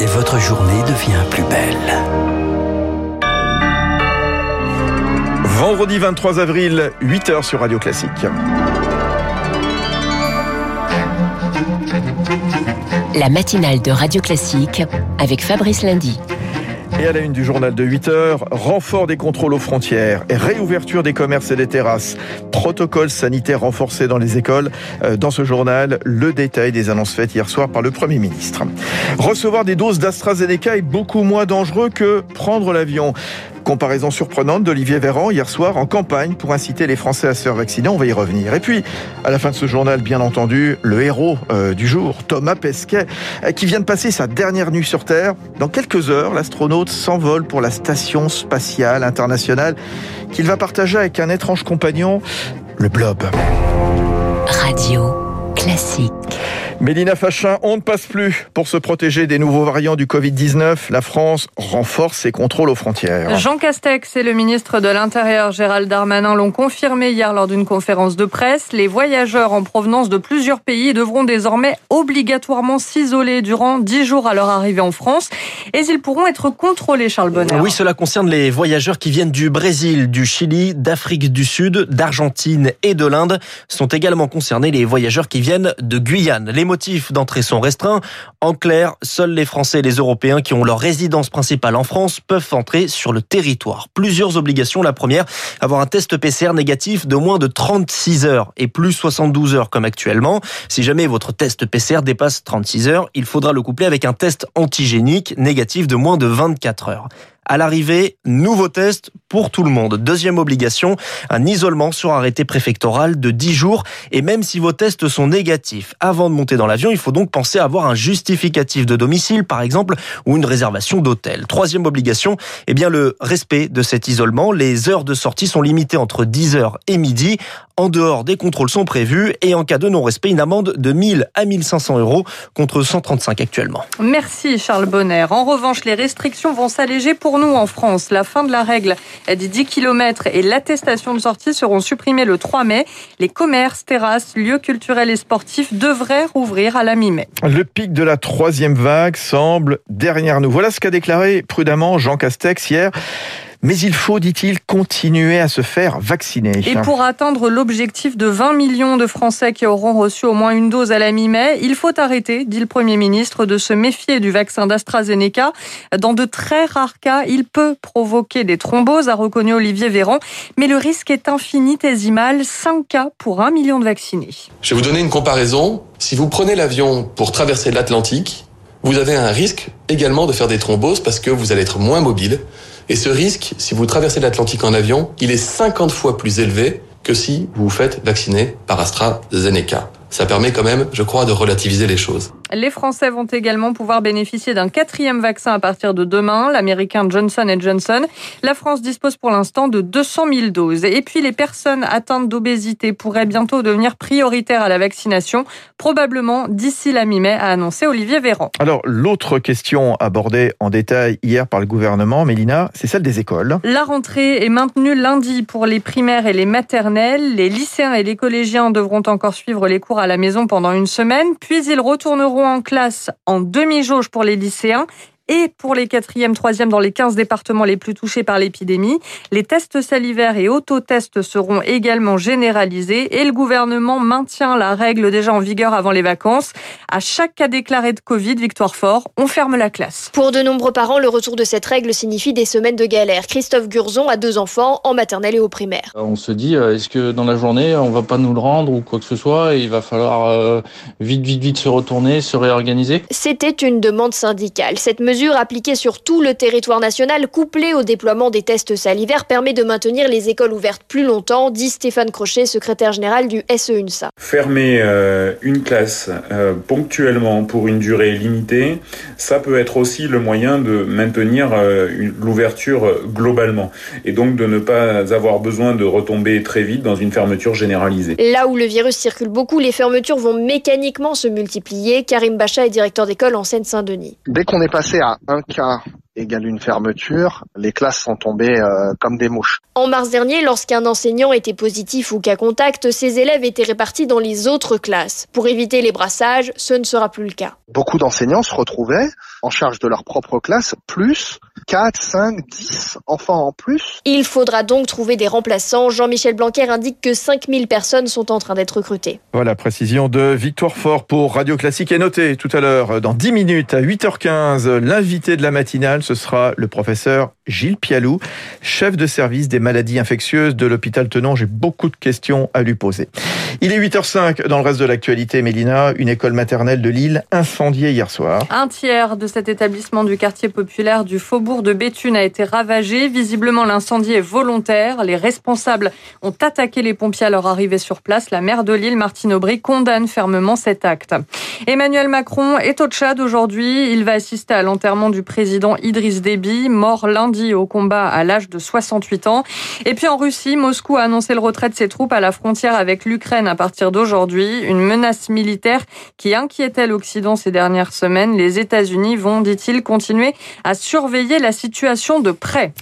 [0.00, 1.76] et votre journée devient plus belle.
[5.44, 8.10] Vendredi 23 avril, 8h sur Radio Classique.
[13.14, 14.82] La matinale de Radio Classique
[15.18, 16.18] avec Fabrice Lundy.
[17.00, 21.04] Et à la une du journal de 8 heures, renfort des contrôles aux frontières réouverture
[21.04, 22.16] des commerces et des terrasses.
[22.50, 24.70] Protocole sanitaire renforcé dans les écoles.
[25.04, 28.62] Euh, dans ce journal, le détail des annonces faites hier soir par le Premier ministre.
[29.18, 33.14] Recevoir des doses d'AstraZeneca est beaucoup moins dangereux que prendre l'avion.
[33.68, 37.54] Comparaison surprenante d'Olivier Véran hier soir en campagne pour inciter les Français à se faire
[37.54, 37.90] vacciner.
[37.90, 38.54] On va y revenir.
[38.54, 38.82] Et puis,
[39.24, 43.06] à la fin de ce journal, bien entendu, le héros euh, du jour, Thomas Pesquet,
[43.44, 45.34] euh, qui vient de passer sa dernière nuit sur Terre.
[45.58, 49.76] Dans quelques heures, l'astronaute s'envole pour la station spatiale internationale
[50.32, 52.22] qu'il va partager avec un étrange compagnon,
[52.78, 53.22] le blob.
[54.46, 55.14] Radio
[55.54, 56.27] classique.
[56.80, 58.46] Mélina Fachin, on ne passe plus.
[58.54, 63.36] Pour se protéger des nouveaux variants du Covid-19, la France renforce ses contrôles aux frontières.
[63.36, 68.14] Jean Castex et le ministre de l'Intérieur Gérald Darmanin l'ont confirmé hier lors d'une conférence
[68.14, 68.72] de presse.
[68.72, 74.34] Les voyageurs en provenance de plusieurs pays devront désormais obligatoirement s'isoler durant 10 jours à
[74.34, 75.30] leur arrivée en France
[75.72, 77.60] et ils pourront être contrôlés, Charles Bonner.
[77.60, 82.72] Oui, cela concerne les voyageurs qui viennent du Brésil, du Chili, d'Afrique du Sud, d'Argentine
[82.82, 83.38] et de l'Inde.
[83.68, 86.50] Sont également concernés les voyageurs qui viennent de Guyane.
[86.50, 88.00] Les motifs d'entrée sont restreints.
[88.40, 92.20] En clair, seuls les Français et les Européens qui ont leur résidence principale en France
[92.20, 93.88] peuvent entrer sur le territoire.
[93.92, 94.82] Plusieurs obligations.
[94.82, 95.24] La première,
[95.60, 99.84] avoir un test PCR négatif de moins de 36 heures et plus 72 heures comme
[99.84, 100.40] actuellement.
[100.68, 104.46] Si jamais votre test PCR dépasse 36 heures, il faudra le coupler avec un test
[104.54, 105.57] antigénique négatif
[105.88, 107.08] de moins de 24 heures.
[107.50, 109.96] À l'arrivée, nouveau test pour tout le monde.
[109.96, 110.96] Deuxième obligation,
[111.30, 113.84] un isolement sur arrêté préfectoral de 10 jours.
[114.12, 117.30] Et même si vos tests sont négatifs, avant de monter dans l'avion, il faut donc
[117.30, 119.94] penser à avoir un justificatif de domicile, par exemple,
[120.26, 121.46] ou une réservation d'hôtel.
[121.46, 124.52] Troisième obligation, eh bien, le respect de cet isolement.
[124.52, 127.38] Les heures de sortie sont limitées entre 10h et midi.
[127.78, 131.30] En dehors, des contrôles sont prévus et en cas de non-respect, une amende de 1000
[131.34, 133.84] à 1500 euros contre 135 actuellement.
[134.00, 135.26] Merci Charles Bonner.
[135.30, 138.10] En revanche, les restrictions vont s'alléger pour nous en France.
[138.10, 142.38] La fin de la règle des 10 km et l'attestation de sortie seront supprimés le
[142.38, 142.84] 3 mai.
[143.18, 147.28] Les commerces, terrasses, lieux culturels et sportifs devraient rouvrir à la mi-mai.
[147.42, 150.50] Le pic de la troisième vague semble derrière nous.
[150.50, 152.90] Voilà ce qu'a déclaré prudemment Jean Castex hier.
[153.62, 156.52] Mais il faut, dit-il, continuer à se faire vacciner.
[156.64, 160.70] Et pour atteindre l'objectif de 20 millions de Français qui auront reçu au moins une
[160.70, 164.30] dose à la mi-mai, il faut arrêter, dit le Premier ministre, de se méfier du
[164.30, 165.52] vaccin d'AstraZeneca.
[165.98, 170.20] Dans de très rares cas, il peut provoquer des thromboses, a reconnu Olivier Véran.
[170.56, 174.30] Mais le risque est infinitésimal, 5 cas pour 1 million de vaccinés.
[174.62, 175.82] Je vais vous donner une comparaison.
[175.98, 178.44] Si vous prenez l'avion pour traverser l'Atlantique,
[178.84, 182.00] vous avez un risque également de faire des thromboses parce que vous allez être moins
[182.00, 182.38] mobile.
[182.88, 186.82] Et ce risque, si vous traversez l'Atlantique en avion, il est 50 fois plus élevé
[187.02, 189.90] que si vous vous faites vacciner par AstraZeneca.
[190.10, 192.32] Ça permet quand même, je crois, de relativiser les choses.
[192.50, 197.54] Les Français vont également pouvoir bénéficier d'un quatrième vaccin à partir de demain, l'américain Johnson
[197.58, 198.06] Johnson.
[198.42, 200.84] La France dispose pour l'instant de 200 000 doses.
[200.84, 205.44] Et puis les personnes atteintes d'obésité pourraient bientôt devenir prioritaires à la vaccination,
[205.76, 208.50] probablement d'ici la mi-mai, a annoncé Olivier Véran.
[208.58, 213.58] Alors l'autre question abordée en détail hier par le gouvernement, Mélina, c'est celle des écoles.
[213.62, 217.34] La rentrée est maintenue lundi pour les primaires et les maternelles.
[217.34, 220.86] Les lycéens et les collégiens devront encore suivre les cours à la maison pendant une
[220.86, 224.86] semaine, puis ils retourneront en classe en demi-jauge pour les lycéens
[225.28, 228.98] et pour les quatrièmes, troisièmes dans les 15 départements les plus touchés par l'épidémie.
[229.30, 235.32] Les tests salivaires et autotests seront également généralisés et le gouvernement maintient la règle déjà
[235.34, 236.52] en vigueur avant les vacances.
[236.90, 240.10] À chaque cas déclaré de Covid, Victoire Fort, on ferme la classe.
[240.12, 243.26] Pour de nombreux parents, le retour de cette règle signifie des semaines de galère.
[243.26, 245.92] Christophe Gurzon a deux enfants en maternelle et au primaire.
[245.94, 248.72] On se dit, euh, est-ce que dans la journée, on va pas nous le rendre
[248.72, 250.62] ou quoi que ce soit et il va falloir euh,
[251.00, 253.02] vite, vite, vite se retourner, se réorganiser?
[253.10, 254.78] C'était une demande syndicale.
[254.78, 259.24] Cette mesure mesure appliquée sur tout le territoire national, couplée au déploiement des tests salivaires,
[259.24, 264.10] permet de maintenir les écoles ouvertes plus longtemps, dit Stéphane Crochet, secrétaire général du SE-UNSA.
[264.16, 268.78] Fermer euh, une classe euh, ponctuellement pour une durée limitée,
[269.16, 271.88] ça peut être aussi le moyen de maintenir euh,
[272.20, 273.72] l'ouverture globalement
[274.04, 278.14] et donc de ne pas avoir besoin de retomber très vite dans une fermeture généralisée.
[278.32, 282.04] Là où le virus circule beaucoup, les fermetures vont mécaniquement se multiplier.
[282.04, 284.16] Karim Bacha est directeur d'école en Seine-Saint-Denis.
[284.28, 288.92] Dès qu'on est passé à un cas égale une fermeture, les classes sont tombées euh,
[289.00, 289.60] comme des mouches.
[289.74, 294.18] En mars dernier, lorsqu'un enseignant était positif ou cas contact, ses élèves étaient répartis dans
[294.18, 295.26] les autres classes.
[295.32, 297.54] Pour éviter les brassages, ce ne sera plus le cas.
[297.72, 299.08] Beaucoup d'enseignants se retrouvaient
[299.42, 304.00] en charge de leur propre classe, plus 4, 5, 10 enfants en plus.
[304.04, 305.90] Il faudra donc trouver des remplaçants.
[305.90, 309.20] Jean-Michel Blanquer indique que 5000 personnes sont en train d'être recrutées.
[309.32, 311.92] Voilà, précision de Victoire Fort pour Radio Classique.
[311.92, 316.14] Et notez tout à l'heure, dans 10 minutes, à 8h15, l'invité de la matinale, ce
[316.14, 318.18] sera le professeur Gilles Pialou,
[318.62, 321.36] chef de service des maladies infectieuses de l'hôpital Tenon.
[321.36, 323.10] J'ai beaucoup de questions à lui poser.
[323.60, 325.92] Il est 8h05 dans le reste de l'actualité, Mélina.
[325.96, 328.46] Une école maternelle de Lille incendiée hier soir.
[328.48, 333.08] Un tiers de cet établissement du quartier populaire du Faubourg de Béthune a été ravagé.
[333.08, 335.04] Visiblement, l'incendie est volontaire.
[335.04, 338.30] Les responsables ont attaqué les pompiers à leur arrivée sur place.
[338.30, 341.14] La maire de Lille, Martine Aubry, condamne fermement cet acte.
[341.66, 343.92] Emmanuel Macron est au Tchad aujourd'hui.
[343.92, 348.48] Il va assister à l'enterrement du président Idriss Déby, mort lundi au combat à l'âge
[348.48, 349.44] de 68 ans.
[349.84, 352.74] Et puis en Russie, Moscou a annoncé le retrait de ses troupes à la frontière
[352.74, 354.60] avec l'Ukraine à partir d'aujourd'hui.
[354.62, 355.84] Une menace militaire
[356.16, 358.36] qui inquiétait l'Occident ces dernières semaines.
[358.36, 360.34] Les États-Unis vont, dit-il, continuer
[360.64, 362.72] à surveiller la situation de près.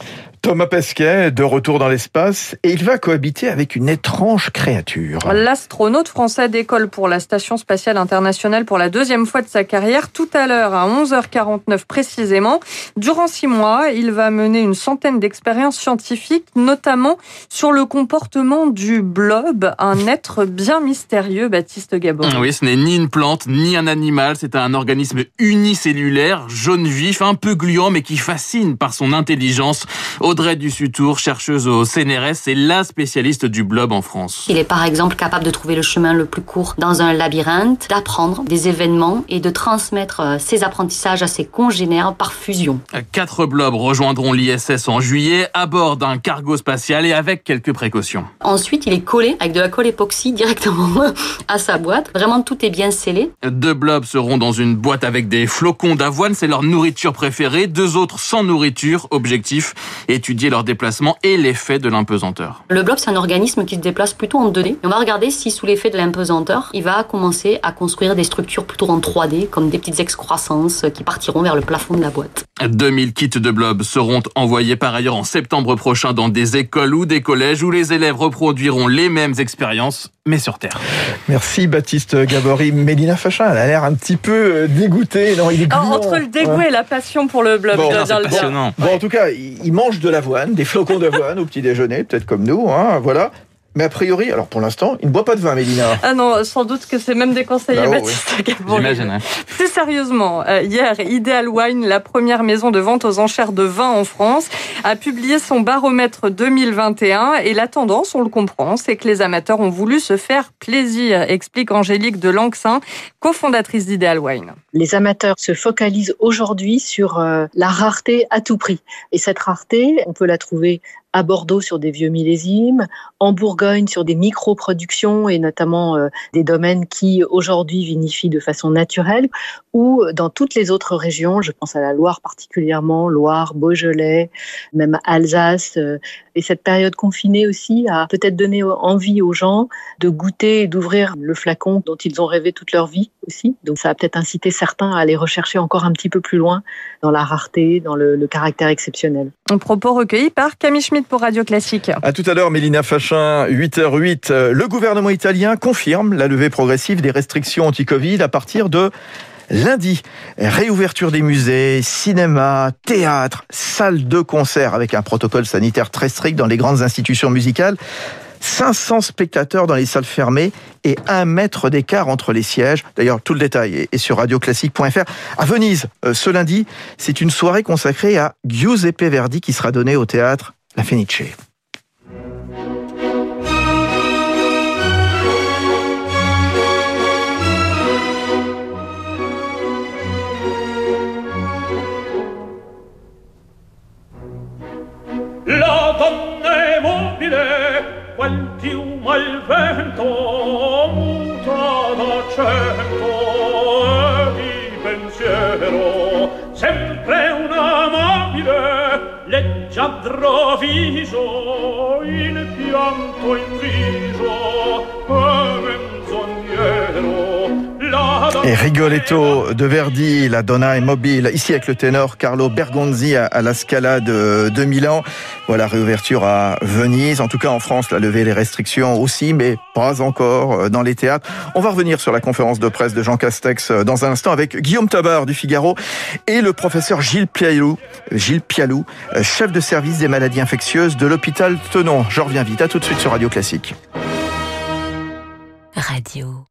[0.47, 5.19] Thomas Pesquet, de retour dans l'espace, et il va cohabiter avec une étrange créature.
[5.33, 10.13] L'astronaute français décolle pour la Station spatiale internationale pour la deuxième fois de sa carrière,
[10.13, 12.61] tout à l'heure à 11h49 précisément.
[12.97, 19.03] Durant six mois, il va mener une centaine d'expériences scientifiques, notamment sur le comportement du
[19.03, 22.29] blob, un être bien mystérieux, Baptiste Gabon.
[22.39, 27.21] Oui, ce n'est ni une plante, ni un animal, c'est un organisme unicellulaire, jaune vif,
[27.21, 29.87] un peu gluant, mais qui fascine par son intelligence.
[30.37, 34.45] Audrey Dussutour, chercheuse au CNRS, c'est la spécialiste du blob en France.
[34.51, 37.87] Il est par exemple capable de trouver le chemin le plus court dans un labyrinthe,
[37.89, 42.81] d'apprendre des événements et de transmettre euh, ses apprentissages à ses congénères par fusion.
[43.13, 48.27] Quatre blobs rejoindront l'ISS en juillet à bord d'un cargo spatial et avec quelques précautions.
[48.41, 51.15] Ensuite, il est collé avec de la colle époxy directement
[51.49, 52.11] à sa boîte.
[52.15, 53.31] Vraiment, tout est bien scellé.
[53.43, 57.69] Deux blobs seront dans une boîte avec des flocons d'avoine, c'est leur nourriture préférée.
[57.69, 59.73] Deux autres sans nourriture, objectif
[60.09, 62.65] étudier leur déplacement et l'effet de l'impesanteur.
[62.69, 64.77] Le blob, c'est un organisme qui se déplace plutôt en 2D.
[64.85, 68.65] on va regarder si sous l'effet de l'impesanteur, il va commencer à construire des structures
[68.65, 72.45] plutôt en 3D, comme des petites excroissances qui partiront vers le plafond de la boîte.
[72.65, 77.05] 2000 kits de blob seront envoyés par ailleurs en septembre prochain dans des écoles ou
[77.05, 80.81] des collèges où les élèves reproduiront les mêmes expériences, mais sur Terre.
[81.29, 82.73] Merci Baptiste Gabory.
[82.73, 85.37] Mélina Fachin, elle a l'air un petit peu euh, dégoûtée.
[85.37, 88.73] Non, il est Entre le dégoût et la passion pour le blob, bon, c'est passionnant.
[88.79, 92.27] Bon, en tout cas, il mange de l'avoine, des flocons d'avoine au petit déjeuner, peut-être
[92.27, 92.69] comme nous.
[92.71, 93.33] Hein, voilà.
[93.77, 95.99] Mais a priori, alors pour l'instant, il ne boit pas de vin, Mélina.
[96.03, 98.35] Ah non, sans doute que c'est même déconseillé, bah, Baptiste.
[98.67, 99.19] J'imagine.
[99.47, 103.91] Plus sérieusement, euh, hier, Ideal Wine, la première maison de vente aux enchères de vin
[103.91, 104.49] en France,
[104.83, 109.61] a publié son baromètre 2021 et la tendance, on le comprend, c'est que les amateurs
[109.61, 112.81] ont voulu se faire plaisir, explique Angélique de Lanxin,
[113.21, 114.53] cofondatrice d'Ideal Wine.
[114.73, 118.81] Les amateurs se focalisent aujourd'hui sur euh, la rareté à tout prix.
[119.13, 120.81] Et cette rareté, on peut la trouver
[121.17, 122.87] à Bordeaux sur des vieux millésimes,
[123.21, 128.69] en Bourgogne sur des micro-productions et notamment euh, des domaines qui aujourd'hui vinifient de façon
[128.69, 129.31] naturelle,
[129.73, 134.31] ou dans toutes les autres régions, je pense à la Loire particulièrement, Loire, Beaujolais,
[134.75, 135.79] même Alsace.
[135.79, 135.99] Euh,
[136.35, 139.71] et cette période confinée aussi a peut-être donné envie aux gens
[140.01, 143.57] de goûter et d'ouvrir le flacon dont ils ont rêvé toute leur vie aussi.
[143.65, 146.63] Donc ça a peut-être incité certains à aller rechercher encore un petit peu plus loin
[147.01, 149.31] dans la rareté, dans le, le caractère exceptionnel.
[149.49, 151.91] Un propos recueilli par Camille Schmidt pour Radio Classique.
[152.03, 154.33] À tout à l'heure, Mélina Fachin, 8h08.
[154.51, 158.91] Le gouvernement italien confirme la levée progressive des restrictions anti-Covid à partir de
[159.49, 160.03] lundi.
[160.37, 166.47] Réouverture des musées, cinéma, théâtre, salles de concert avec un protocole sanitaire très strict dans
[166.47, 167.77] les grandes institutions musicales.
[168.41, 170.53] 500 spectateurs dans les salles fermées
[170.85, 172.85] et un mètre d'écart entre les sièges.
[172.97, 175.05] D'ailleurs, tout le détail est sur radioclassique.fr.
[175.39, 176.67] À Venise, euh, ce lundi,
[176.99, 181.46] c'est une soirée consacrée à Giuseppe Verdi qui sera donnée au théâtre La Fenice.
[199.47, 203.11] vento muta d'accento
[204.37, 217.26] e di pensiero sempre un amabile leggiadro viso in pianto in viso e menzognero
[218.47, 223.43] Et Rigoletto de Verdi, la Donna est mobile, ici avec le ténor Carlo Bergonzi à,
[223.43, 225.03] la Scala de, Milan.
[225.49, 227.21] Voilà, réouverture à Venise.
[227.21, 230.83] En tout cas, en France, la levée des restrictions aussi, mais pas encore euh, dans
[230.83, 231.29] les théâtres.
[231.57, 234.31] On va revenir sur la conférence de presse de Jean Castex euh, dans un instant
[234.31, 235.75] avec Guillaume Tabar du Figaro
[236.29, 237.79] et le professeur Gilles Pialou,
[238.13, 238.85] Gilles Pialou,
[239.17, 242.07] euh, chef de service des maladies infectieuses de l'hôpital Tenon.
[242.11, 242.63] Je reviens vite.
[242.63, 243.75] À tout de suite sur Radio Classique.
[245.75, 246.47] Radio.